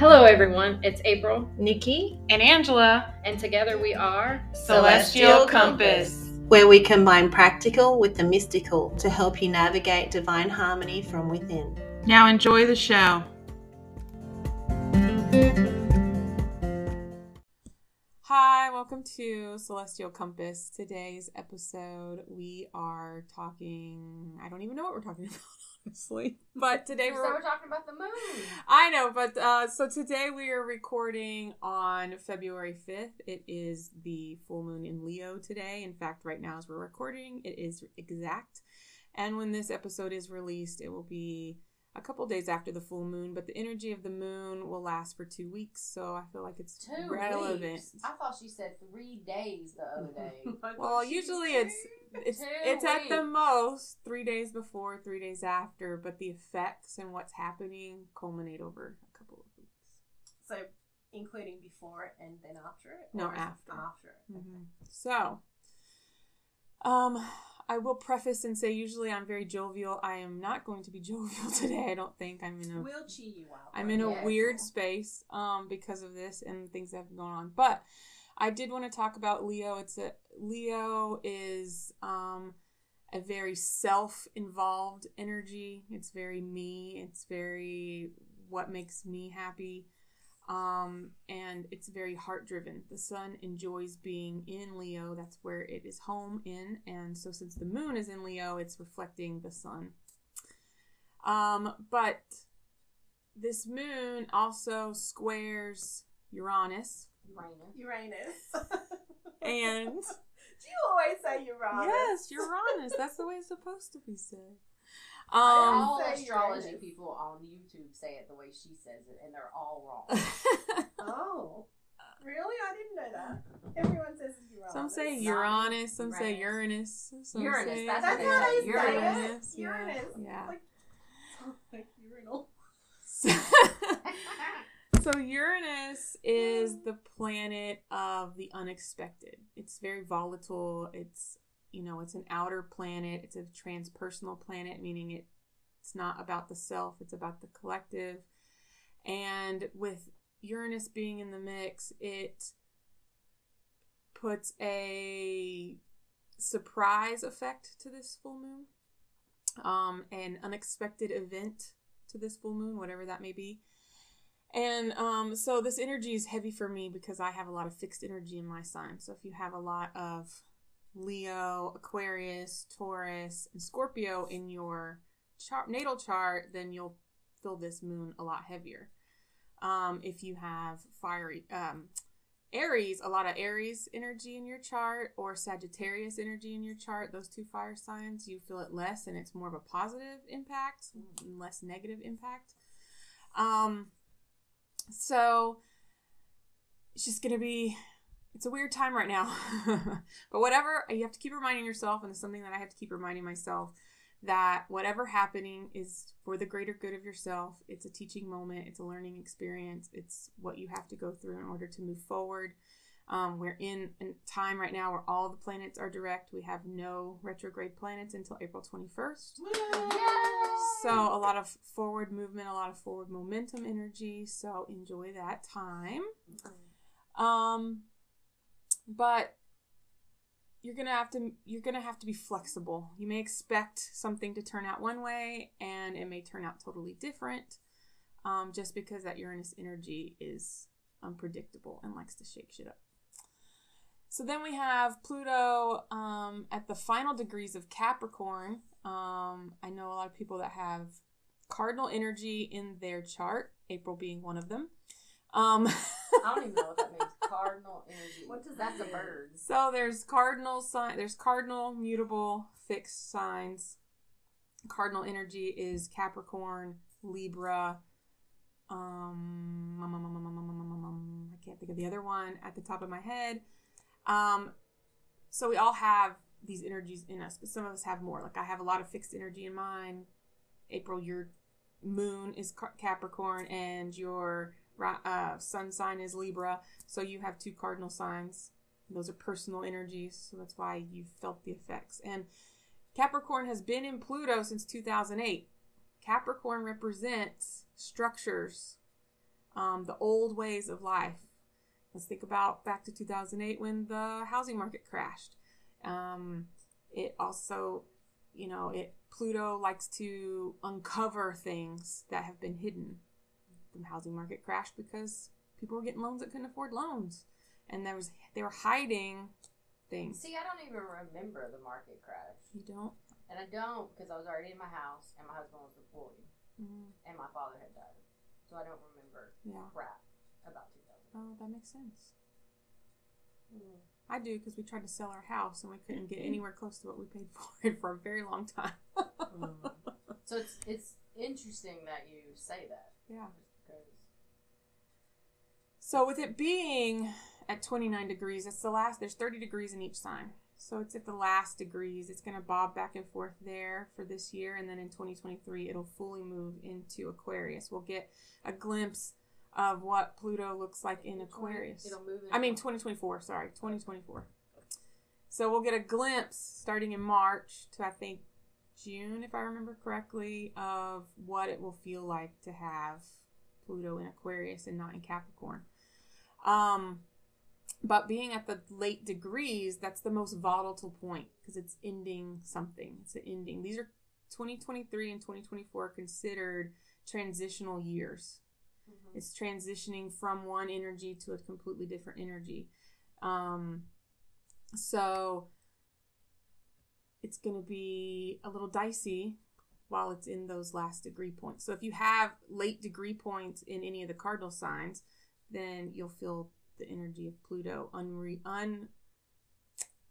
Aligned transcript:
Hello, 0.00 0.24
everyone. 0.24 0.80
It's 0.82 1.02
April, 1.04 1.46
Nikki, 1.58 2.18
and 2.30 2.40
Angela, 2.40 3.12
and 3.26 3.38
together 3.38 3.76
we 3.76 3.92
are 3.92 4.42
Celestial 4.54 5.44
Compass, 5.44 6.30
where 6.48 6.66
we 6.66 6.80
combine 6.80 7.30
practical 7.30 8.00
with 8.00 8.16
the 8.16 8.24
mystical 8.24 8.88
to 8.96 9.10
help 9.10 9.42
you 9.42 9.50
navigate 9.50 10.10
divine 10.10 10.48
harmony 10.48 11.02
from 11.02 11.28
within. 11.28 11.78
Now, 12.06 12.28
enjoy 12.28 12.64
the 12.64 12.74
show. 12.74 13.22
Hi, 18.22 18.70
welcome 18.70 19.02
to 19.16 19.58
Celestial 19.58 20.08
Compass. 20.08 20.70
Today's 20.74 21.28
episode, 21.36 22.22
we 22.26 22.68
are 22.72 23.24
talking. 23.36 24.38
I 24.42 24.48
don't 24.48 24.62
even 24.62 24.76
know 24.76 24.84
what 24.84 24.94
we're 24.94 25.02
talking 25.02 25.26
about, 25.26 25.40
honestly. 25.86 26.38
But 26.54 26.86
today 26.86 27.10
we're. 27.12 27.22
we're 27.22 27.40
talking 27.40 27.68
about 27.68 27.86
the 27.86 27.92
moon. 27.92 28.44
I 28.68 28.90
know, 28.90 29.10
but 29.14 29.36
uh, 29.36 29.68
so 29.68 29.88
today 29.88 30.28
we 30.34 30.50
are 30.50 30.62
recording 30.64 31.54
on 31.62 32.16
February 32.18 32.76
5th. 32.88 33.12
It 33.26 33.42
is 33.48 33.90
the 34.02 34.38
full 34.46 34.62
moon 34.62 34.84
in 34.84 35.04
Leo 35.04 35.38
today. 35.38 35.82
In 35.84 35.94
fact, 35.94 36.24
right 36.24 36.40
now 36.40 36.58
as 36.58 36.68
we're 36.68 36.78
recording, 36.78 37.40
it 37.44 37.58
is 37.58 37.82
exact. 37.96 38.60
And 39.14 39.36
when 39.36 39.52
this 39.52 39.70
episode 39.70 40.12
is 40.12 40.30
released, 40.30 40.80
it 40.80 40.88
will 40.88 41.02
be 41.02 41.58
a 41.96 42.00
couple 42.00 42.24
days 42.26 42.48
after 42.48 42.70
the 42.70 42.80
full 42.80 43.04
moon, 43.04 43.34
but 43.34 43.48
the 43.48 43.56
energy 43.56 43.90
of 43.90 44.04
the 44.04 44.10
moon 44.10 44.68
will 44.68 44.80
last 44.82 45.16
for 45.16 45.24
two 45.24 45.50
weeks. 45.50 45.82
So 45.82 46.14
I 46.14 46.22
feel 46.32 46.44
like 46.44 46.54
it's 46.60 46.78
Two 46.78 47.08
relevant. 47.12 47.60
weeks. 47.72 47.90
I 48.04 48.10
thought 48.12 48.36
she 48.40 48.48
said 48.48 48.74
three 48.92 49.20
days 49.26 49.74
the 49.74 49.82
other 49.98 50.12
day. 50.16 50.52
Well, 50.78 51.04
usually 51.04 51.54
it's 51.54 51.74
it's 52.12 52.40
it's 52.64 52.84
at 52.84 53.08
the 53.08 53.22
most 53.24 53.98
three 54.04 54.24
days 54.24 54.52
before, 54.52 54.98
three 55.02 55.20
days 55.20 55.42
after, 55.42 55.96
but 55.96 56.18
the 56.18 56.26
effects 56.26 56.98
and 56.98 57.12
what's 57.12 57.32
happening 57.34 58.06
culminate 58.18 58.60
over 58.60 58.96
a 59.14 59.18
couple 59.18 59.38
of 59.38 59.46
weeks. 59.56 59.70
So, 60.46 60.56
including 61.12 61.58
before 61.62 62.12
and 62.20 62.34
then 62.42 62.54
after 62.66 62.90
it? 62.90 63.08
No, 63.14 63.26
Or 63.26 63.32
is 63.32 63.38
it 63.38 63.42
after. 63.42 63.72
After 63.72 64.08
it. 64.08 64.32
Mhm. 64.36 64.64
So, 64.88 65.42
um, 66.84 67.24
I 67.68 67.78
will 67.78 67.94
preface 67.94 68.42
and 68.44 68.58
say 68.58 68.72
usually 68.72 69.12
I'm 69.12 69.26
very 69.26 69.44
jovial. 69.44 70.00
I 70.02 70.16
am 70.16 70.40
not 70.40 70.64
going 70.64 70.82
to 70.84 70.90
be 70.90 71.00
jovial 71.12 71.50
today. 71.52 71.86
I 71.90 71.94
don't 71.94 72.16
think 72.18 72.42
I'm 72.42 72.60
in 72.60 72.72
a 72.78 72.82
We'll 72.82 73.06
cheer 73.06 73.28
you 73.36 73.46
out. 73.54 73.70
I'm 73.74 73.90
in 73.90 74.00
a 74.00 74.10
Yes. 74.10 74.24
weird 74.24 74.60
space 74.60 75.24
um 75.30 75.68
because 75.68 76.02
of 76.02 76.14
this 76.14 76.42
and 76.42 76.70
things 76.72 76.90
that 76.90 76.98
have 76.98 77.08
been 77.08 77.18
going 77.18 77.32
on. 77.32 77.52
But 77.54 77.82
I 78.40 78.50
did 78.50 78.72
want 78.72 78.90
to 78.90 78.96
talk 78.96 79.16
about 79.16 79.44
Leo. 79.44 79.76
It's 79.76 79.98
a 79.98 80.12
Leo 80.38 81.20
is 81.22 81.92
um 82.02 82.54
a 83.12 83.20
very 83.20 83.54
self-involved 83.54 85.06
energy. 85.18 85.84
It's 85.90 86.10
very 86.10 86.40
me. 86.40 87.02
It's 87.04 87.26
very 87.28 88.10
what 88.48 88.70
makes 88.70 89.04
me 89.04 89.30
happy. 89.30 89.86
Um, 90.48 91.10
and 91.28 91.66
it's 91.70 91.88
very 91.88 92.16
heart 92.16 92.46
driven. 92.46 92.82
The 92.90 92.98
sun 92.98 93.36
enjoys 93.42 93.96
being 93.96 94.42
in 94.48 94.76
Leo. 94.76 95.14
That's 95.14 95.38
where 95.42 95.62
it 95.62 95.84
is 95.84 96.00
home 96.00 96.42
in. 96.44 96.78
And 96.86 97.16
so, 97.16 97.30
since 97.30 97.54
the 97.54 97.64
moon 97.64 97.96
is 97.96 98.08
in 98.08 98.24
Leo, 98.24 98.56
it's 98.56 98.80
reflecting 98.80 99.40
the 99.40 99.52
sun. 99.52 99.90
Um, 101.24 101.74
but 101.90 102.22
this 103.36 103.66
moon 103.66 104.26
also 104.32 104.92
squares 104.92 106.04
Uranus. 106.32 107.06
Uranus. 107.32 107.76
Uranus. 107.76 108.36
And 109.42 109.86
Do 109.94 110.66
you 110.68 110.78
always 110.90 111.16
say 111.24 111.44
Uranus? 111.46 111.86
yes, 111.86 112.30
Uranus. 112.30 112.92
That's 112.98 113.16
the 113.16 113.26
way 113.26 113.34
it's 113.36 113.48
supposed 113.48 113.92
to 113.94 113.98
be 114.06 114.16
said. 114.16 114.38
Um, 115.32 115.38
all 115.40 116.00
astrology 116.00 116.62
Uranus. 116.66 116.80
people 116.82 117.08
on 117.10 117.38
YouTube 117.40 117.94
say 117.94 118.14
it 118.18 118.26
the 118.28 118.34
way 118.34 118.46
she 118.52 118.74
says 118.74 119.06
it, 119.08 119.20
and 119.24 119.32
they're 119.32 119.50
all 119.56 120.06
wrong. 120.10 120.20
Oh. 121.00 121.66
Really? 122.24 122.56
I 122.68 122.74
didn't 122.76 122.96
know 122.96 123.10
that. 123.14 123.42
Everyone 123.86 124.18
says 124.18 124.34
Uranus. 124.52 124.72
some 124.72 124.88
say 124.90 125.14
Not 125.14 125.22
Uranus, 125.22 125.96
some 125.96 126.12
say 126.12 126.36
Uranus. 126.36 127.10
Uranus. 127.12 127.30
Some 127.30 127.42
Uranus, 127.42 127.74
say 127.74 127.86
that's 127.86 128.02
That's 128.04 128.22
what 128.22 128.32
how 128.34 128.40
they 128.40 128.60
they 128.60 128.60
say. 128.60 128.66
say 128.66 128.92
Uranus. 128.92 129.54
Yeah, 129.56 129.66
Uranus. 129.68 130.14
yeah. 130.18 130.46
Like, 130.48 130.60
sounds 131.38 131.56
like 131.72 131.86
urinal. 132.04 132.48
So 135.00 135.16
Uranus 135.16 136.16
is 136.22 136.82
the 136.84 136.96
planet 137.16 137.82
of 137.90 138.36
the 138.36 138.50
unexpected. 138.52 139.36
It's 139.56 139.78
very 139.78 140.04
volatile. 140.04 140.90
It's 140.92 141.38
you 141.72 141.84
know, 141.84 142.00
it's 142.00 142.14
an 142.14 142.24
outer 142.30 142.62
planet. 142.62 143.20
It's 143.22 143.36
a 143.36 143.44
transpersonal 143.44 144.40
planet, 144.40 144.82
meaning 144.82 145.12
it, 145.12 145.26
it's 145.80 145.94
not 145.94 146.20
about 146.20 146.48
the 146.48 146.56
self, 146.56 146.96
it's 147.00 147.12
about 147.12 147.40
the 147.40 147.46
collective. 147.46 148.18
And 149.06 149.68
with 149.74 150.10
Uranus 150.40 150.88
being 150.88 151.20
in 151.20 151.30
the 151.30 151.38
mix, 151.38 151.92
it 152.00 152.44
puts 154.14 154.52
a 154.60 155.76
surprise 156.38 157.22
effect 157.22 157.80
to 157.80 157.88
this 157.88 158.18
full 158.20 158.38
moon. 158.38 158.64
Um, 159.64 160.04
an 160.12 160.38
unexpected 160.42 161.10
event 161.12 161.72
to 162.08 162.18
this 162.18 162.36
full 162.36 162.54
moon, 162.54 162.78
whatever 162.78 163.06
that 163.06 163.20
may 163.20 163.32
be. 163.32 163.60
And 164.54 164.92
um, 164.94 165.36
so 165.36 165.60
this 165.60 165.78
energy 165.78 166.14
is 166.14 166.26
heavy 166.26 166.50
for 166.50 166.68
me 166.68 166.88
because 166.88 167.20
I 167.20 167.30
have 167.30 167.46
a 167.46 167.52
lot 167.52 167.66
of 167.66 167.74
fixed 167.74 168.02
energy 168.02 168.38
in 168.38 168.46
my 168.46 168.62
sign. 168.62 168.98
So 168.98 169.12
if 169.12 169.24
you 169.24 169.32
have 169.32 169.52
a 169.52 169.58
lot 169.58 169.90
of 169.94 170.28
Leo, 170.94 171.72
Aquarius, 171.76 172.66
Taurus, 172.76 173.48
and 173.52 173.62
Scorpio 173.62 174.26
in 174.26 174.50
your 174.50 175.00
chart, 175.38 175.70
natal 175.70 175.96
chart, 175.96 176.48
then 176.52 176.72
you'll 176.72 176.96
feel 177.42 177.56
this 177.56 177.82
moon 177.82 178.12
a 178.18 178.24
lot 178.24 178.44
heavier. 178.48 178.90
Um, 179.62 180.00
if 180.02 180.22
you 180.22 180.34
have 180.36 180.80
fiery 181.00 181.44
um, 181.52 181.88
Aries, 182.52 183.00
a 183.04 183.08
lot 183.08 183.26
of 183.26 183.34
Aries 183.36 183.88
energy 183.94 184.36
in 184.36 184.44
your 184.44 184.58
chart, 184.58 185.12
or 185.16 185.36
Sagittarius 185.36 186.18
energy 186.18 186.56
in 186.56 186.64
your 186.64 186.74
chart, 186.74 187.12
those 187.12 187.28
two 187.28 187.44
fire 187.52 187.76
signs, 187.76 188.26
you 188.26 188.40
feel 188.40 188.58
it 188.58 188.72
less, 188.72 189.06
and 189.06 189.16
it's 189.16 189.34
more 189.34 189.46
of 189.46 189.54
a 189.54 189.60
positive 189.60 190.18
impact, 190.28 190.86
less 191.24 191.62
negative 191.62 191.98
impact. 192.02 192.54
Um, 193.36 193.88
so 194.90 195.58
it's 196.94 197.04
just 197.04 197.22
gonna 197.22 197.38
be 197.38 197.76
it's 198.34 198.46
a 198.46 198.50
weird 198.50 198.72
time 198.72 198.94
right 198.94 199.08
now. 199.08 199.34
But 200.30 200.40
whatever 200.40 200.84
you 200.88 201.02
have 201.02 201.12
to 201.12 201.18
keep 201.18 201.32
reminding 201.32 201.64
yourself 201.64 202.02
and 202.02 202.10
it's 202.10 202.20
something 202.20 202.42
that 202.42 202.52
i 202.52 202.58
have 202.58 202.68
to 202.68 202.76
keep 202.76 202.92
reminding 202.92 203.24
myself 203.24 203.72
that 204.22 204.64
whatever 204.68 205.06
happening 205.06 205.70
is 205.74 206.12
for 206.24 206.36
the 206.36 206.44
greater 206.44 206.74
good 206.74 206.94
of 206.94 207.04
yourself. 207.04 207.54
It's 207.68 207.86
a 207.86 207.90
teaching 207.90 208.28
moment. 208.28 208.66
It's 208.68 208.78
a 208.78 208.84
learning 208.84 209.16
experience. 209.16 209.88
It's 209.92 210.30
what 210.40 210.58
you 210.58 210.68
have 210.68 210.86
to 210.88 210.96
go 210.96 211.12
through 211.12 211.38
in 211.38 211.46
order 211.46 211.66
to 211.66 211.82
move 211.82 212.00
forward. 212.02 212.52
Um, 213.08 213.38
we're 213.38 213.56
in 213.58 213.90
a 214.00 214.14
time 214.30 214.60
right 214.60 214.72
now 214.72 214.92
where 214.92 215.02
all 215.08 215.30
the 215.30 215.36
planets 215.36 215.78
are 215.78 215.90
direct. 215.90 216.32
We 216.32 216.42
have 216.42 216.60
no 216.66 217.18
retrograde 217.22 217.76
planets 217.76 218.14
until 218.14 218.38
april 218.40 218.62
21st 218.62 219.40
so 220.82 221.14
a 221.14 221.18
lot 221.18 221.36
of 221.36 221.48
forward 221.74 222.12
movement, 222.12 222.48
a 222.48 222.52
lot 222.52 222.70
of 222.70 222.78
forward 222.78 223.10
momentum 223.10 223.66
energy. 223.66 224.26
So 224.26 224.66
enjoy 224.68 225.12
that 225.12 225.44
time. 225.44 226.02
Um, 227.16 227.82
but 228.86 229.34
you're 230.62 230.74
gonna 230.74 230.90
have 230.90 231.10
to 231.10 231.32
you're 231.44 231.60
gonna 231.60 231.80
have 231.80 231.98
to 232.00 232.06
be 232.06 232.12
flexible. 232.12 232.90
You 232.98 233.06
may 233.06 233.18
expect 233.18 233.78
something 233.78 234.34
to 234.34 234.42
turn 234.42 234.66
out 234.66 234.80
one 234.80 235.02
way, 235.02 235.52
and 235.60 235.96
it 235.96 236.08
may 236.08 236.22
turn 236.22 236.44
out 236.44 236.60
totally 236.62 236.96
different. 237.00 237.58
Um, 238.24 238.52
just 238.54 238.74
because 238.74 239.04
that 239.04 239.18
Uranus 239.18 239.54
energy 239.58 240.16
is 240.20 240.68
unpredictable 241.02 241.80
and 241.82 241.94
likes 241.94 242.14
to 242.16 242.24
shake 242.24 242.52
shit 242.52 242.68
up. 242.68 242.76
So 244.10 244.24
then 244.24 244.42
we 244.42 244.54
have 244.54 245.02
Pluto 245.02 245.84
um, 245.90 246.46
at 246.50 246.68
the 246.68 246.74
final 246.74 247.14
degrees 247.14 247.54
of 247.54 247.70
Capricorn. 247.70 248.60
Um, 248.84 249.52
I 249.62 249.70
know 249.70 249.92
a 249.92 249.94
lot 249.94 250.06
of 250.06 250.14
people 250.14 250.38
that 250.38 250.52
have 250.52 250.86
cardinal 251.48 251.88
energy 251.88 252.48
in 252.50 252.76
their 252.80 253.02
chart, 253.02 253.52
April 253.68 253.96
being 253.96 254.22
one 254.22 254.36
of 254.36 254.48
them. 254.48 254.70
Um, 255.34 255.66
I 255.68 256.34
don't 256.34 256.44
even 256.44 256.54
know 256.54 256.62
what 256.62 256.76
that 256.78 256.90
means. 256.90 257.12
Cardinal 257.22 257.84
energy. 257.88 258.24
What 258.26 258.42
does 258.44 258.56
that? 258.56 258.78
Mean? 258.78 258.88
So 259.36 259.70
there's 259.72 260.02
cardinal 260.02 260.62
sign. 260.62 260.96
There's 260.96 261.14
cardinal, 261.14 261.74
mutable, 261.74 262.46
fixed 262.66 263.10
signs. 263.10 263.76
Cardinal 264.68 265.04
energy 265.04 265.54
is 265.56 265.88
Capricorn, 265.88 266.76
Libra. 267.02 267.78
Um, 268.68 269.78
um, 269.82 269.96
um, 269.96 271.28
I 271.32 271.44
can't 271.44 271.58
think 271.58 271.70
of 271.70 271.76
the 271.76 271.86
other 271.86 272.02
one 272.02 272.34
at 272.44 272.54
the 272.54 272.60
top 272.60 272.82
of 272.82 272.88
my 272.88 273.00
head. 273.00 273.40
Um, 274.06 274.52
so 275.30 275.48
we 275.48 275.56
all 275.56 275.74
have 275.74 276.16
these 276.44 276.64
energies 276.64 277.04
in 277.08 277.20
us, 277.20 277.38
but 277.38 277.48
some 277.48 277.66
of 277.66 277.72
us 277.72 277.84
have 277.84 278.02
more. 278.02 278.22
Like 278.22 278.36
I 278.36 278.44
have 278.44 278.60
a 278.60 278.64
lot 278.64 278.80
of 278.80 278.88
fixed 278.88 279.14
energy 279.14 279.46
in 279.46 279.54
mine. 279.54 280.04
April, 280.70 281.00
your 281.00 281.30
moon 281.82 282.34
is 282.34 282.54
Capricorn, 282.78 283.46
and 283.46 283.96
your 283.96 284.54
uh, 285.04 285.38
sun 285.38 285.72
sign 285.72 286.00
is 286.00 286.14
Libra. 286.14 286.60
So 286.86 287.00
you 287.00 287.20
have 287.20 287.38
two 287.38 287.52
cardinal 287.52 287.90
signs. 287.90 288.50
Those 288.88 289.08
are 289.08 289.14
personal 289.14 289.62
energies, 289.62 290.28
so 290.30 290.36
that's 290.36 290.58
why 290.58 290.82
you 290.90 291.04
felt 291.20 291.44
the 291.44 291.52
effects. 291.52 292.00
And 292.04 292.24
Capricorn 292.96 293.46
has 293.46 293.62
been 293.62 293.84
in 293.84 293.98
Pluto 293.98 294.42
since 294.42 294.64
2008. 294.64 295.48
Capricorn 296.04 296.62
represents 296.62 297.64
structures, 297.76 298.78
um, 299.54 299.84
the 299.84 299.96
old 299.98 300.36
ways 300.36 300.68
of 300.68 300.82
life. 300.82 301.28
Let's 301.94 302.06
think 302.06 302.22
about 302.22 302.64
back 302.64 302.84
to 302.84 302.92
2008 302.92 303.60
when 303.60 303.86
the 303.86 304.24
housing 304.28 304.58
market 304.58 304.84
crashed. 304.88 305.36
Um, 305.84 306.46
it 306.92 307.14
also, 307.18 307.84
you 308.34 308.48
know, 308.48 308.70
it 308.70 308.94
Pluto 309.12 309.58
likes 309.58 309.88
to 309.98 310.54
uncover 310.62 311.34
things 311.34 312.04
that 312.10 312.24
have 312.24 312.40
been 312.40 312.54
hidden. 312.54 312.96
The 313.74 313.84
housing 313.84 314.14
market 314.14 314.44
crashed 314.44 314.76
because 314.76 315.30
people 315.58 315.76
were 315.76 315.82
getting 315.82 316.02
loans 316.02 316.20
that 316.20 316.32
couldn't 316.32 316.46
afford 316.46 316.72
loans, 316.72 317.26
and 317.68 317.86
there 317.86 317.94
was 317.94 318.10
they 318.34 318.42
were 318.42 318.50
hiding 318.50 319.30
things. 319.88 320.20
See, 320.20 320.36
I 320.36 320.42
don't 320.42 320.66
even 320.66 320.82
remember 320.82 321.50
the 321.50 321.62
market 321.62 322.02
crash. 322.02 322.38
You 322.52 322.62
don't. 322.66 322.92
And 323.30 323.38
I 323.38 323.46
don't 323.46 323.94
because 323.94 324.10
I 324.10 324.18
was 324.18 324.26
already 324.26 324.50
in 324.50 324.58
my 324.58 324.66
house 324.66 325.14
and 325.18 325.26
my 325.26 325.34
husband 325.34 325.62
was 325.62 325.70
deployed 325.78 326.18
Mm, 326.60 326.92
and 327.08 327.16
my 327.16 327.28
father 327.32 327.56
had 327.56 327.72
died. 327.72 328.04
So 328.44 328.60
I 328.60 328.68
don't 328.68 328.80
remember 328.92 329.32
yeah. 329.48 329.64
crap 329.72 330.04
about 330.44 330.68
2000. 330.76 331.16
Oh, 331.16 331.32
that 331.40 331.48
makes 331.48 331.72
sense. 331.72 332.20
I 334.10 334.18
do 334.18 334.38
because 334.38 334.56
we 334.56 334.62
tried 334.64 334.82
to 334.82 334.88
sell 334.88 335.08
our 335.08 335.24
house 335.28 335.62
and 335.62 335.70
we 335.70 335.78
couldn't 335.86 336.10
get 336.10 336.18
anywhere 336.20 336.54
close 336.58 336.78
to 336.80 336.88
what 336.88 336.98
we 336.98 337.04
paid 337.06 337.28
for 337.32 337.68
it 337.68 337.80
for 337.80 337.92
a 337.92 337.96
very 337.96 338.22
long 338.22 338.46
time. 338.46 338.72
Mm. 338.96 339.70
So 340.24 340.36
it's 340.36 340.58
it's 340.66 340.94
interesting 341.16 341.78
that 341.86 342.06
you 342.10 342.20
say 342.34 342.66
that. 342.68 342.90
yeah. 343.08 343.26
Because 343.66 343.82
So 345.80 346.06
with 346.06 346.18
it 346.18 346.36
being 346.36 347.12
at 347.48 347.62
29 347.62 348.08
degrees, 348.08 348.46
it's 348.46 348.62
the 348.62 348.70
last. 348.70 349.00
There's 349.00 349.14
30 349.14 349.38
degrees 349.40 349.72
in 349.72 349.82
each 349.82 349.96
sign. 349.96 350.30
So 350.56 350.78
it's 350.78 350.94
at 350.94 351.06
the 351.06 351.14
last 351.14 351.56
degrees. 351.56 352.10
It's 352.10 352.20
going 352.20 352.36
to 352.36 352.42
bob 352.42 352.74
back 352.74 352.94
and 352.94 353.06
forth 353.08 353.32
there 353.44 353.88
for 353.96 354.04
this 354.04 354.34
year, 354.34 354.56
and 354.56 354.68
then 354.68 354.78
in 354.78 354.90
2023, 354.90 355.70
it'll 355.70 355.88
fully 355.96 356.22
move 356.22 356.54
into 356.62 357.08
Aquarius. 357.08 357.70
We'll 357.70 357.80
get 357.80 358.10
a 358.44 358.52
glimpse 358.52 359.14
of 359.56 359.82
what 359.82 360.16
Pluto 360.16 360.56
looks 360.56 360.84
like 360.84 361.04
in 361.04 361.20
Aquarius. 361.20 361.86
it'll 361.86 362.04
move. 362.04 362.20
I 362.32 362.38
mean 362.38 362.54
2024, 362.54 363.20
sorry, 363.20 363.48
2024. 363.48 364.24
So 365.28 365.50
we'll 365.50 365.62
get 365.62 365.74
a 365.74 365.80
glimpse 365.80 366.36
starting 366.36 366.92
in 366.92 367.00
March 367.00 367.68
to 367.76 367.86
I 367.86 367.90
think 367.90 368.20
June, 368.84 369.22
if 369.22 369.34
I 369.34 369.40
remember 369.40 369.76
correctly, 369.82 370.52
of 370.56 371.04
what 371.24 371.48
it 371.48 371.60
will 371.60 371.72
feel 371.84 372.02
like 372.02 372.40
to 372.42 372.52
have 372.52 373.02
Pluto 373.66 373.98
in 373.98 374.06
Aquarius 374.06 374.66
and 374.66 374.78
not 374.78 374.94
in 374.94 375.00
Capricorn. 375.00 375.62
Um, 376.46 377.00
but 377.82 378.08
being 378.08 378.32
at 378.32 378.46
the 378.46 378.60
late 378.70 379.04
degrees, 379.04 379.78
that's 379.78 380.00
the 380.00 380.10
most 380.10 380.34
volatile 380.34 380.94
point 381.00 381.28
because 381.40 381.56
it's 381.56 381.76
ending 381.84 382.40
something. 382.44 382.98
It's 383.02 383.14
an 383.14 383.22
ending. 383.26 383.62
These 383.62 383.78
are 383.78 383.90
2023 384.30 385.12
and 385.12 385.20
2024 385.20 385.88
considered 385.90 386.72
transitional 387.06 387.80
years. 387.80 388.40
It's 389.14 389.36
transitioning 389.38 390.12
from 390.12 390.44
one 390.44 390.70
energy 390.70 391.14
to 391.24 391.32
a 391.32 391.38
completely 391.38 391.86
different 391.86 392.20
energy. 392.20 392.68
Um, 393.22 393.84
so 394.74 395.48
it's 397.22 397.38
going 397.38 397.56
to 397.56 397.66
be 397.66 398.40
a 398.44 398.50
little 398.50 398.68
dicey 398.68 399.34
while 399.88 400.12
it's 400.12 400.26
in 400.26 400.46
those 400.46 400.72
last 400.72 401.02
degree 401.02 401.32
points. 401.32 401.64
So 401.66 401.72
if 401.72 401.82
you 401.82 401.92
have 401.92 402.30
late 402.48 402.80
degree 402.80 403.14
points 403.14 403.62
in 403.62 403.82
any 403.82 404.02
of 404.02 404.08
the 404.08 404.14
cardinal 404.14 404.50
signs, 404.50 405.02
then 405.50 405.90
you'll 405.92 406.08
feel 406.08 406.50
the 406.78 406.88
energy 406.88 407.26
of 407.26 407.42
Pluto 407.42 407.90
unre- 407.92 408.40
un 408.44 408.88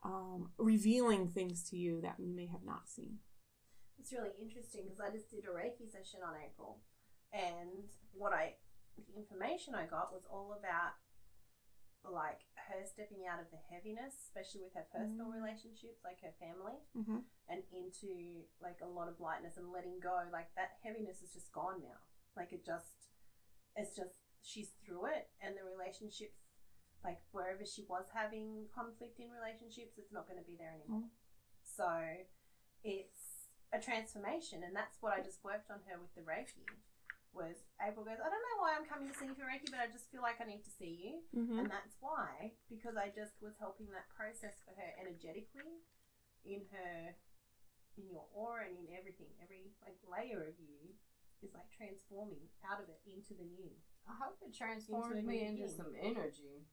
um, 0.03 0.51
revealing 0.57 1.27
things 1.27 1.63
to 1.69 1.77
you 1.77 2.01
that 2.01 2.15
you 2.19 2.33
may 2.33 2.47
have 2.47 2.63
not 2.63 2.87
seen. 2.87 3.19
It's 3.99 4.13
really 4.13 4.31
interesting 4.41 4.83
because 4.85 5.01
I 5.01 5.11
just 5.11 5.29
did 5.29 5.43
a 5.45 5.51
Reiki 5.51 5.91
session 5.91 6.21
on 6.25 6.35
April, 6.45 6.79
and 7.33 7.89
what 8.13 8.33
I, 8.33 8.55
the 9.07 9.15
information 9.17 9.75
I 9.75 9.85
got 9.85 10.11
was 10.11 10.25
all 10.29 10.53
about 10.57 10.95
like 12.07 12.47
her 12.71 12.81
stepping 12.87 13.27
out 13.27 13.43
of 13.43 13.51
the 13.51 13.59
heaviness, 13.69 14.15
especially 14.23 14.63
with 14.63 14.73
her 14.73 14.87
personal 14.91 15.27
Mm. 15.27 15.35
relationships, 15.43 15.99
like 16.03 16.21
her 16.21 16.31
family, 16.39 16.79
Mm-hmm. 16.95 17.19
and 17.49 17.63
into 17.71 18.45
like 18.61 18.79
a 18.81 18.87
lot 18.87 19.07
of 19.09 19.19
lightness 19.19 19.57
and 19.57 19.71
letting 19.71 19.99
go. 19.99 20.15
Like 20.31 20.53
that 20.55 20.79
heaviness 20.83 21.21
is 21.21 21.33
just 21.33 21.51
gone 21.51 21.81
now. 21.83 21.99
Like 22.37 22.53
it 22.53 22.63
just, 22.65 23.11
it's 23.75 23.95
just 23.95 24.19
she's 24.41 24.71
through 24.85 25.07
it, 25.07 25.29
and 25.41 25.57
the 25.57 25.63
relationships, 25.67 26.39
like 27.03 27.19
wherever 27.31 27.65
she 27.65 27.83
was 27.89 28.07
having 28.13 28.67
conflict 28.73 29.19
in 29.19 29.29
relationships, 29.29 29.97
it's 29.97 30.11
not 30.13 30.25
going 30.27 30.39
to 30.39 30.45
be 30.47 30.55
there 30.55 30.71
anymore. 30.73 31.09
So 31.63 31.89
it's 32.83 33.49
a 33.73 33.79
transformation, 33.79 34.63
and 34.63 34.73
that's 34.75 34.97
what 35.01 35.13
I 35.13 35.21
just 35.21 35.43
worked 35.43 35.69
on 35.69 35.79
her 35.91 35.99
with 35.99 36.15
the 36.15 36.21
Reiki. 36.21 36.63
Was 37.29 37.61
April 37.77 38.01
goes, 38.03 38.17
I 38.19 38.25
don't 38.27 38.41
know 38.41 38.59
why 38.59 38.73
I'm 38.73 38.89
coming 38.89 39.05
to 39.07 39.15
see 39.15 39.29
you 39.29 39.37
for 39.37 39.45
Reiki, 39.45 39.69
but 39.69 39.79
I 39.79 39.87
just 39.87 40.09
feel 40.09 40.25
like 40.25 40.41
I 40.41 40.49
need 40.49 40.65
to 40.65 40.73
see 40.73 40.97
you. 40.97 41.13
Mm-hmm. 41.31 41.61
And 41.61 41.67
that's 41.69 41.93
why, 42.01 42.57
because 42.67 42.97
I 42.97 43.13
just 43.13 43.37
was 43.39 43.53
helping 43.61 43.87
that 43.93 44.09
process 44.11 44.57
for 44.65 44.73
her 44.73 44.89
energetically, 44.97 45.85
in 46.43 46.65
her, 46.73 47.13
in 48.01 48.09
your 48.09 48.25
aura 48.33 48.65
and 48.67 48.75
in 48.81 48.89
everything. 48.97 49.29
Every 49.39 49.71
like 49.85 50.01
layer 50.09 50.41
of 50.49 50.57
you 50.57 50.97
is 51.45 51.53
like 51.53 51.69
transforming 51.71 52.49
out 52.65 52.81
of 52.81 52.89
it 52.89 52.99
into 53.07 53.37
the 53.37 53.45
new. 53.45 53.71
I 54.09 54.17
hope 54.17 54.41
it 54.41 54.51
transforms 54.55 55.13
Into 55.13 55.29
me 55.29 55.37
new 55.37 55.47
into 55.53 55.69
being. 55.69 55.77
some 55.77 55.93
energy. 56.01 56.65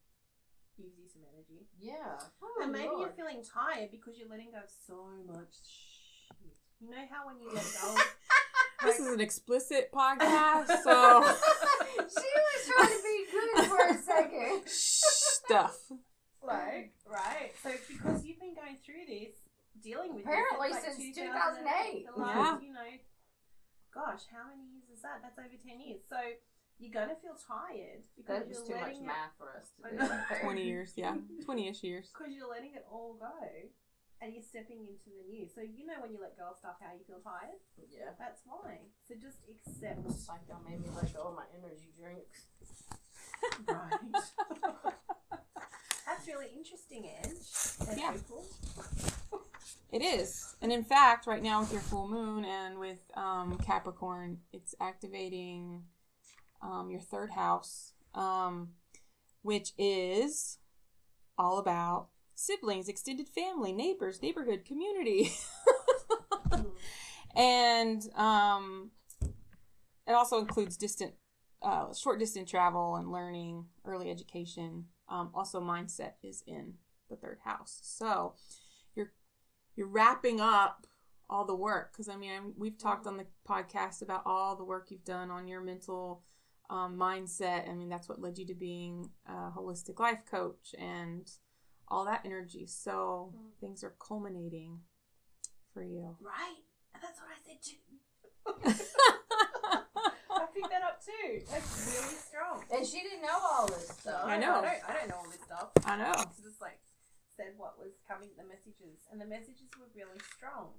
Gives 0.76 0.96
you 0.96 1.04
some 1.08 1.24
energy. 1.36 1.68
Yeah. 1.78 2.16
and 2.64 2.72
maybe 2.72 2.88
Lord. 2.96 3.00
you're 3.12 3.16
feeling 3.16 3.44
tired 3.44 3.92
because 3.92 4.16
you're 4.16 4.28
letting 4.32 4.56
go 4.56 4.64
of 4.64 4.72
so 4.72 5.04
much 5.28 5.52
shit. 5.68 6.56
You 6.80 6.90
know 6.90 7.04
how 7.12 7.28
when 7.28 7.40
you 7.40 7.48
let 7.54 7.64
go 7.76 7.92
This 8.82 8.98
is 9.00 9.06
an 9.08 9.20
explicit 9.20 9.90
podcast, 9.92 10.66
so 10.84 11.22
she 11.96 12.28
was 12.36 12.60
trying 12.66 12.88
to 12.88 13.02
be 13.02 13.26
good 13.32 13.64
for 13.66 13.88
a 13.88 13.98
second. 14.02 14.62
stuff. 14.66 15.78
like, 16.42 16.92
right? 17.06 17.52
So 17.62 17.70
because 17.88 18.24
you've 18.24 18.38
been 18.40 18.54
going 18.54 18.76
through 18.84 19.06
this, 19.08 19.34
dealing 19.82 20.14
with 20.14 20.24
Apparently 20.24 20.70
this, 20.72 20.84
since 20.84 21.16
2008, 21.16 22.06
2008. 22.06 22.06
The 22.14 22.20
last, 22.20 22.36
Yeah. 22.62 22.66
you 22.68 22.72
know, 22.74 22.90
gosh, 23.94 24.22
how 24.30 24.48
many 24.48 24.68
years 24.70 24.88
is 24.94 25.02
that? 25.02 25.20
That's 25.22 25.38
over 25.38 25.48
ten 25.56 25.80
years. 25.80 26.02
So 26.08 26.16
you're 26.78 26.92
gonna 26.92 27.16
feel 27.16 27.34
tired 27.48 28.04
because 28.16 28.44
That 28.44 28.48
was 28.48 28.58
you're 28.68 28.76
too 28.78 28.84
much 28.84 28.96
it, 29.00 29.02
math 29.02 29.32
for 29.38 29.56
us 29.56 29.72
to 29.82 29.90
do. 29.90 29.96
know. 29.96 30.08
right 30.08 30.26
there. 30.30 30.40
20 30.42 30.62
years, 30.62 30.92
yeah. 30.96 31.16
20 31.44 31.68
ish 31.68 31.82
years. 31.82 32.12
because 32.12 32.32
you're 32.34 32.48
letting 32.50 32.74
it 32.74 32.84
all 32.90 33.14
go, 33.18 33.32
and 34.22 34.32
you're 34.32 34.42
stepping 34.42 34.80
into 34.80 35.12
the 35.12 35.24
new. 35.28 35.46
So 35.46 35.60
you 35.60 35.86
know 35.86 36.00
when 36.00 36.12
you 36.12 36.18
let 36.20 36.36
go 36.36 36.50
of 36.50 36.56
stuff, 36.56 36.76
how 36.80 36.92
you 36.96 37.04
feel 37.06 37.20
tired. 37.20 37.60
Yeah. 37.92 38.16
That's 38.18 38.40
why. 38.46 38.80
So 39.06 39.14
just 39.14 39.44
accept. 39.48 40.04
Like 40.28 40.40
y'all 40.48 40.64
made 40.68 40.80
me 40.80 40.88
let 40.94 41.12
go 41.14 41.32
of 41.32 41.34
my 41.36 41.46
energy 41.56 41.92
drinks. 41.98 42.46
Right. 43.68 43.90
That's 46.06 46.26
really 46.26 46.46
interesting, 46.56 47.10
Edge. 47.22 47.88
And 47.88 47.98
Yeah. 48.00 48.14
It 49.92 50.02
is. 50.02 50.56
And 50.60 50.72
in 50.72 50.84
fact, 50.84 51.26
right 51.26 51.42
now 51.42 51.60
with 51.60 51.72
your 51.72 51.80
full 51.80 52.08
moon 52.08 52.44
and 52.44 52.78
with 52.78 52.98
um, 53.14 53.58
Capricorn, 53.64 54.38
it's 54.52 54.74
activating 54.80 55.82
um, 56.62 56.90
your 56.90 57.00
third 57.00 57.30
house, 57.30 57.92
um, 58.14 58.70
which 59.42 59.72
is 59.78 60.58
all 61.38 61.58
about 61.58 62.08
siblings, 62.36 62.88
extended 62.88 63.28
family, 63.28 63.72
neighbors, 63.72 64.22
neighborhood, 64.22 64.64
community. 64.64 65.32
and 67.36 68.08
um, 68.14 68.92
it 70.06 70.12
also 70.12 70.38
includes 70.38 70.76
distant, 70.76 71.14
uh, 71.62 71.92
short 71.92 72.20
distance 72.20 72.48
travel 72.48 72.94
and 72.94 73.10
learning, 73.10 73.66
early 73.84 74.10
education. 74.10 74.84
Um, 75.08 75.30
also, 75.34 75.60
mindset 75.60 76.12
is 76.22 76.44
in 76.46 76.74
the 77.10 77.16
third 77.16 77.38
house. 77.44 77.80
So, 77.82 78.34
you're 79.76 79.86
wrapping 79.86 80.40
up 80.40 80.86
all 81.28 81.44
the 81.44 81.54
work 81.54 81.92
because 81.92 82.08
I 82.08 82.16
mean 82.16 82.30
I'm- 82.30 82.54
we've 82.56 82.78
talked 82.78 83.06
on 83.06 83.16
the 83.16 83.26
podcast 83.46 84.02
about 84.02 84.22
all 84.24 84.56
the 84.56 84.64
work 84.64 84.90
you've 84.90 85.04
done 85.04 85.30
on 85.30 85.46
your 85.46 85.60
mental 85.60 86.24
um, 86.70 86.96
mindset. 86.96 87.68
I 87.68 87.74
mean 87.74 87.88
that's 87.88 88.08
what 88.08 88.20
led 88.20 88.38
you 88.38 88.46
to 88.46 88.54
being 88.54 89.10
a 89.26 89.50
holistic 89.50 90.00
life 90.00 90.24
coach 90.28 90.74
and 90.78 91.30
all 91.88 92.04
that 92.04 92.22
energy. 92.24 92.66
So 92.66 93.32
things 93.60 93.84
are 93.84 93.94
culminating 93.98 94.80
for 95.72 95.82
you. 95.82 96.16
Right. 96.20 96.62
And 96.94 97.02
that's 97.02 97.20
what 97.20 97.30
I 97.30 97.38
said 97.44 97.60
too. 97.62 97.82
I 100.30 100.46
picked 100.54 100.70
that 100.70 100.82
up 100.82 101.00
too. 101.04 101.42
That's 101.50 101.70
really 101.92 102.16
strong. 102.16 102.64
And 102.72 102.86
she 102.86 103.02
didn't 103.02 103.22
know 103.22 103.38
all 103.38 103.66
this 103.66 103.88
stuff. 103.88 104.22
I 104.24 104.38
know. 104.38 104.56
I 104.56 104.60
don't, 104.62 104.82
I 104.88 104.92
don't 104.94 105.08
know 105.08 105.16
all 105.16 105.30
this 105.30 105.42
stuff. 105.44 105.70
I 105.84 105.96
know. 105.96 106.12
It's 106.30 106.42
just 106.42 106.60
like 106.60 106.78
said 107.36 107.52
what 107.60 107.76
was 107.76 107.92
coming, 108.08 108.32
the 108.40 108.48
messages, 108.48 109.04
and 109.12 109.20
the 109.20 109.28
messages 109.28 109.68
were 109.76 109.92
really 109.92 110.20
strong. 110.36 110.72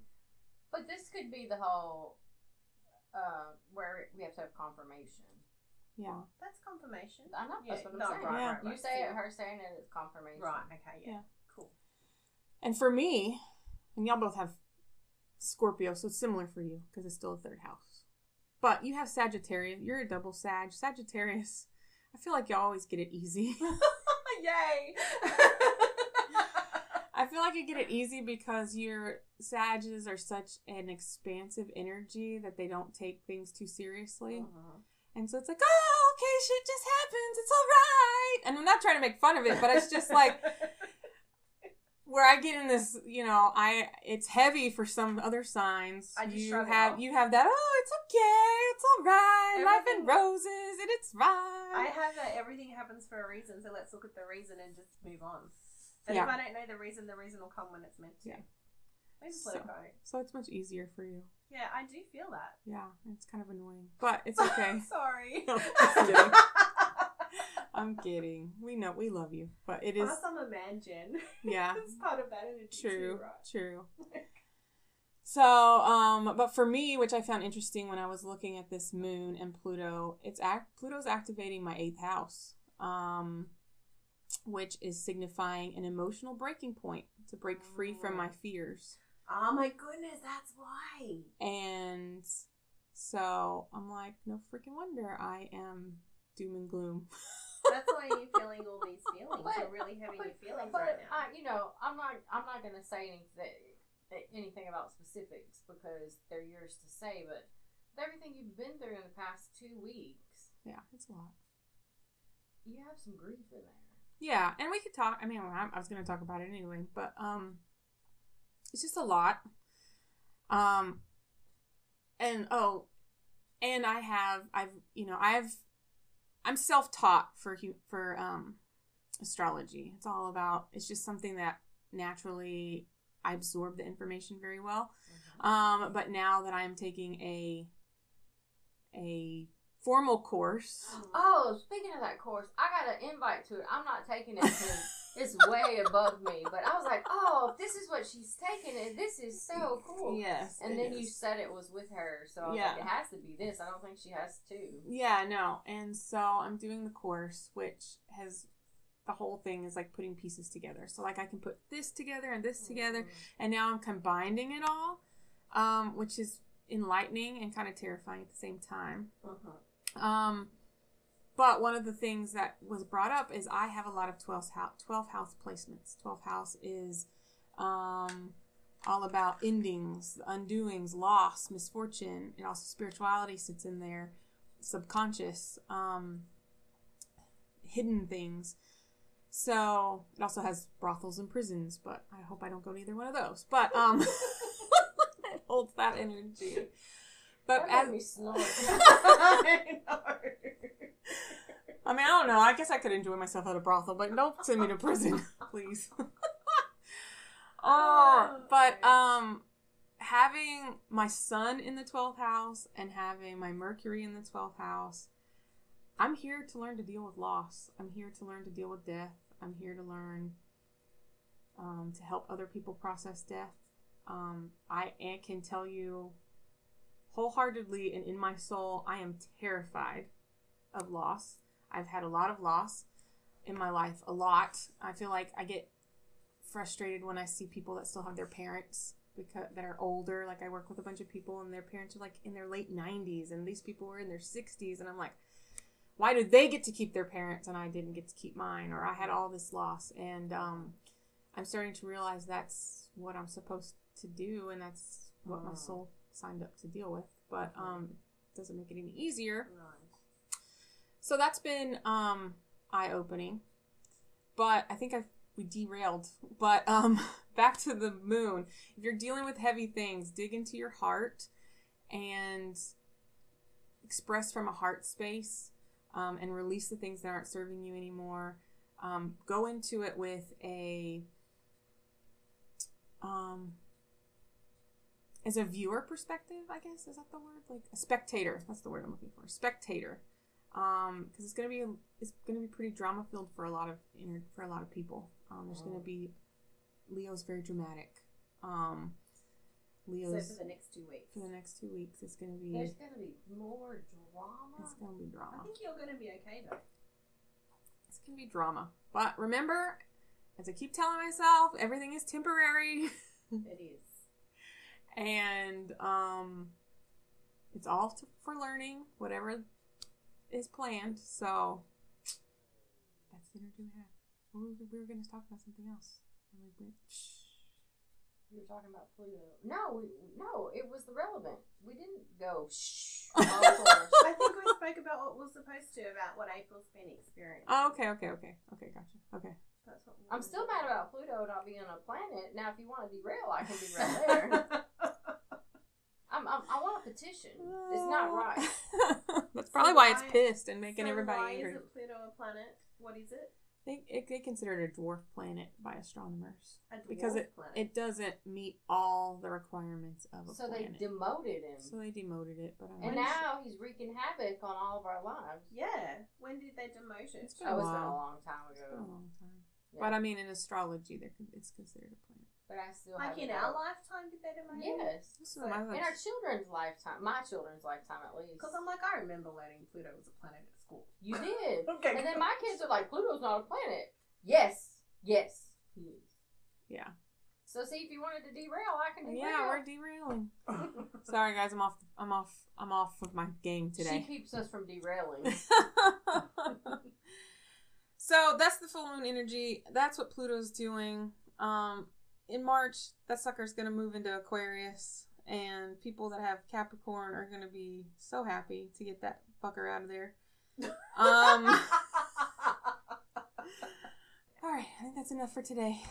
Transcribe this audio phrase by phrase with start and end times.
[0.73, 2.17] But this could be the whole
[3.13, 5.29] uh, where we have to have confirmation.
[5.97, 6.21] Yeah.
[6.39, 7.25] That's confirmation.
[7.35, 8.23] I know that's Yeah, what I'm no, saying.
[8.23, 8.51] right, Yeah.
[8.53, 8.79] right, You right.
[8.79, 10.41] say it, her saying it is confirmation.
[10.41, 10.63] Right.
[10.71, 11.01] Okay.
[11.05, 11.11] Yeah.
[11.11, 11.19] Yeah.
[11.55, 11.71] Cool.
[12.61, 13.39] And for me,
[13.95, 14.51] and y'all both have
[15.39, 18.03] Scorpio, so it's similar for you because it's still a third house.
[18.61, 19.79] But you have Sagittarius.
[19.81, 20.73] You're a double Sag.
[20.73, 21.67] Sagittarius
[22.15, 23.55] I feel like you always get it easy.
[24.41, 24.95] Yay!
[27.19, 32.37] I feel like you get it easy because your Sages are such an expansive energy
[32.39, 34.37] that they don't take things too seriously.
[34.39, 34.77] Uh-huh.
[35.17, 37.33] And so it's like, oh, okay, shit just happens.
[37.41, 38.37] It's all right.
[38.45, 40.39] And I'm not trying to make fun of it, but it's just like
[42.05, 46.13] where I get in this, you know, I it's heavy for some other signs.
[46.17, 47.47] I just you have you have that.
[47.49, 48.53] Oh, it's okay.
[48.77, 49.63] It's all right.
[49.65, 51.73] Life in Everything- roses, and it's right.
[51.75, 54.75] I have that everything happens for a reason, so let's look at the reason and
[54.75, 55.49] just move on.
[56.07, 56.23] And Yeah.
[56.23, 58.29] if I don't know the reason, the reason will come when it's meant to.
[58.29, 58.45] Yeah.
[59.21, 59.73] We just let So- it go.
[60.03, 61.23] so it's much easier for you.
[61.51, 62.55] Yeah, I do feel that.
[62.65, 64.79] Yeah, it's kind of annoying, but it's okay.
[64.89, 65.43] Sorry.
[65.47, 66.31] No, just kidding.
[67.73, 68.51] I'm kidding.
[68.61, 71.13] We know we love you, but it is Plus, I'm a man, Jen.
[71.43, 71.73] yeah.
[71.77, 73.31] it's part of that energy True, too, right?
[73.49, 73.85] true.
[75.23, 78.93] So, um, but for me, which I found interesting when I was looking at this
[78.93, 83.47] moon and Pluto, it's act Pluto's activating my eighth house, um,
[84.45, 88.99] which is signifying an emotional breaking point to break free from my fears.
[89.29, 91.19] Oh my goodness, that's why.
[91.41, 92.23] And
[92.93, 95.93] so I'm like, no freaking wonder I am
[96.37, 97.07] doom and gloom.
[97.69, 99.43] That's why you're feeling all these feelings.
[99.43, 101.11] you're really having your feelings but, right now.
[101.11, 102.15] I, you know, I'm not.
[102.31, 103.59] I'm not going to say anything,
[104.31, 107.27] anything about specifics because they're yours to say.
[107.27, 107.51] But
[107.91, 111.35] with everything you've been through in the past two weeks, Yeah, it's a lot.
[112.63, 113.83] you have some grief in there.
[114.23, 115.19] Yeah, and we could talk.
[115.19, 117.59] I mean, I I was going to talk about it anyway, but um,
[118.73, 119.39] it's just a lot.
[120.49, 121.01] Um,
[122.19, 122.85] and oh,
[123.61, 125.55] and I have I've you know I've
[126.45, 127.57] I'm self taught for
[127.89, 128.55] for um
[129.21, 129.93] astrology.
[129.95, 130.67] It's all about.
[130.73, 131.57] It's just something that
[131.91, 132.87] naturally
[133.23, 134.91] I absorb the information very well.
[135.41, 137.67] Um, but now that I'm taking a
[138.95, 139.47] a
[139.87, 140.85] formal course.
[141.15, 143.65] Oh, speaking of that course, I got an invite to it.
[143.71, 144.83] I'm not taking it because
[145.15, 146.43] it's way above me.
[146.43, 150.19] But I was like, oh, this is what she's taking, it this is so cool.
[150.19, 152.71] Yes, And then you said it was with her, so I was Yeah.
[152.73, 153.61] like, it has to be this.
[153.61, 154.81] I don't think she has two.
[154.85, 155.61] Yeah, no.
[155.65, 158.47] And so I'm doing the course, which has
[159.05, 160.83] the whole thing is like putting pieces together.
[160.87, 163.07] So like I can put this together and this together,
[163.39, 164.99] and now I'm combining it all,
[165.55, 169.07] um, which is enlightening and kind of terrifying at the same time.
[169.23, 169.51] Uh-huh.
[169.95, 170.49] Um,
[171.37, 174.17] but one of the things that was brought up is I have a lot of
[174.17, 175.95] 12 house, 12 house placements.
[176.01, 177.05] 12 house is
[177.59, 178.33] um,
[178.87, 182.33] all about endings, undoings, loss, misfortune.
[182.37, 184.13] And also spirituality sits in there,
[184.59, 186.23] subconscious, um,
[187.63, 188.55] hidden things.
[189.29, 192.95] So it also has brothels and prisons, but I hope I don't go to either
[192.95, 193.45] one of those.
[193.47, 194.01] But um,
[195.33, 196.65] it holds that energy.
[197.47, 198.37] But That as, snort.
[198.39, 199.99] I know.
[201.85, 202.39] I mean, I don't know.
[202.39, 205.21] I guess I could enjoy myself at a brothel, but don't send me to prison,
[205.51, 205.89] please.
[207.63, 209.43] oh, but um,
[209.99, 215.07] having my sun in the twelfth house and having my Mercury in the twelfth house,
[215.97, 217.71] I'm here to learn to deal with loss.
[217.79, 219.15] I'm here to learn to deal with death.
[219.41, 220.31] I'm here to learn
[221.57, 223.55] um, to help other people process death.
[224.07, 226.11] Um, I I can tell you
[227.17, 230.05] wholeheartedly and in my soul, I am terrified
[230.71, 231.37] of loss.
[231.71, 232.85] I've had a lot of loss
[233.43, 234.57] in my life, a lot.
[234.79, 235.71] I feel like I get
[236.51, 240.25] frustrated when I see people that still have their parents because that are older.
[240.27, 242.47] Like I work with a bunch of people and their parents are like in their
[242.47, 245.13] late 90s and these people were in their 60s and I'm like
[245.99, 248.71] why did they get to keep their parents and I didn't get to keep mine
[248.71, 250.73] or I had all this loss and um
[251.35, 255.89] I'm starting to realize that's what I'm supposed to do and that's what my soul
[256.17, 257.05] signed up to deal with.
[257.29, 257.89] But um
[258.33, 259.47] it doesn't make it any easier.
[260.99, 262.35] So that's been um
[262.71, 263.41] eye opening.
[264.35, 265.05] But I think I've
[265.37, 266.07] we derailed.
[266.39, 266.99] But um
[267.35, 268.47] back to the moon.
[268.75, 271.27] If you're dealing with heavy things, dig into your heart
[271.91, 272.57] and
[273.83, 275.51] express from a heart space
[275.95, 278.37] um, and release the things that aren't serving you anymore.
[278.83, 281.03] Um, go into it with a
[283.01, 283.53] um
[285.27, 287.43] as a viewer perspective, I guess is that the word?
[287.49, 288.41] Like a spectator.
[288.47, 289.27] That's the word I'm looking for.
[289.27, 289.99] Spectator.
[290.55, 291.63] Um, because it's gonna be
[291.99, 294.71] it's gonna be pretty drama filled for a lot of inner for a lot of
[294.71, 295.11] people.
[295.29, 296.13] Um, there's gonna be
[296.89, 297.91] Leo's very dramatic.
[298.41, 298.93] Um,
[299.85, 301.11] So Leo's for the next two weeks.
[301.13, 304.55] for the next two weeks it's gonna be There's gonna be more drama.
[304.63, 305.37] it's gonna be drama.
[305.41, 306.57] I think you're going to be okay though.
[307.89, 308.69] It's gonna be drama.
[308.93, 309.77] But remember,
[310.39, 312.87] as I keep telling myself, everything is temporary.
[313.29, 313.96] It is.
[314.97, 316.49] And um
[317.53, 319.43] it's all to, for learning whatever
[320.31, 321.61] is planned so
[323.13, 323.87] That's the energy we have.
[324.33, 325.97] We were, we were going to talk about something else.
[326.33, 327.41] And we went, shh.
[328.29, 329.39] You were talking about Pluto.
[329.41, 329.87] No, we,
[330.19, 331.39] no, it was the relevant.
[331.63, 333.07] We didn't go shh.
[333.17, 337.47] I think we spoke about what we're supposed to about what April's been experiencing.
[337.47, 338.33] Oh, okay, okay, okay.
[338.53, 338.97] Okay, gotcha.
[339.15, 339.33] Okay.
[339.65, 342.35] That's what I'm still mad about Pluto not being a planet.
[342.35, 344.29] Now, if you want to derail, I can derail there.
[346.11, 347.31] I'm, I'm, I want a petition.
[347.71, 348.49] It's not uh, right.
[349.35, 351.49] That's probably why it's pissed and making So everybody why angry.
[351.51, 352.55] isn't Pluto a planet?
[352.79, 353.31] What is it?
[353.65, 357.51] They, it, they consider it a dwarf planet by astronomers A because it planet.
[357.57, 360.37] it doesn't meet all the requirements of a planet.
[360.37, 361.59] So they demoted him.
[361.59, 364.85] so they demoted it, but I and mean, now he's wreaking havoc on all of
[364.85, 365.43] our lives.
[365.53, 366.07] Yeah.
[366.19, 367.19] When did they demote it?
[367.23, 368.87] It's been a Oh, it's been a long time it's been a ago.
[368.87, 369.43] long time.
[369.73, 369.79] Yeah.
[369.81, 372.26] But I mean, in astrology, they're it's considered a planet.
[372.47, 374.79] But I still Like have in our lifetime, did they demote it?
[374.79, 375.19] Yes.
[375.19, 378.39] This is my In our children's lifetime, my children's lifetime at least.
[378.39, 380.87] Because I'm like, I remember learning Pluto was a planet at school.
[381.03, 381.67] You did.
[381.67, 381.99] Okay.
[381.99, 383.91] And then my kids are like, Pluto's not a planet.
[384.23, 384.79] Yes.
[385.03, 385.51] Yes.
[385.75, 386.07] He is.
[386.71, 386.95] yeah.
[387.43, 389.23] So see, if you wanted to derail, I can derail.
[389.23, 390.31] Yeah, we're derailing.
[391.03, 391.53] Sorry, guys.
[391.53, 391.77] I'm off.
[391.97, 392.33] I'm off.
[392.57, 394.03] I'm off of my game today.
[394.07, 395.33] She keeps us from derailing.
[397.97, 399.63] so that's the full moon energy.
[399.73, 401.11] That's what Pluto's doing.
[401.39, 401.87] Um,
[402.29, 407.47] in March, that sucker's gonna move into Aquarius, and people that have Capricorn are gonna
[407.47, 410.15] be so happy to get that fucker out of there.
[410.97, 411.45] Um.
[414.43, 415.83] all right, I think that's enough for today.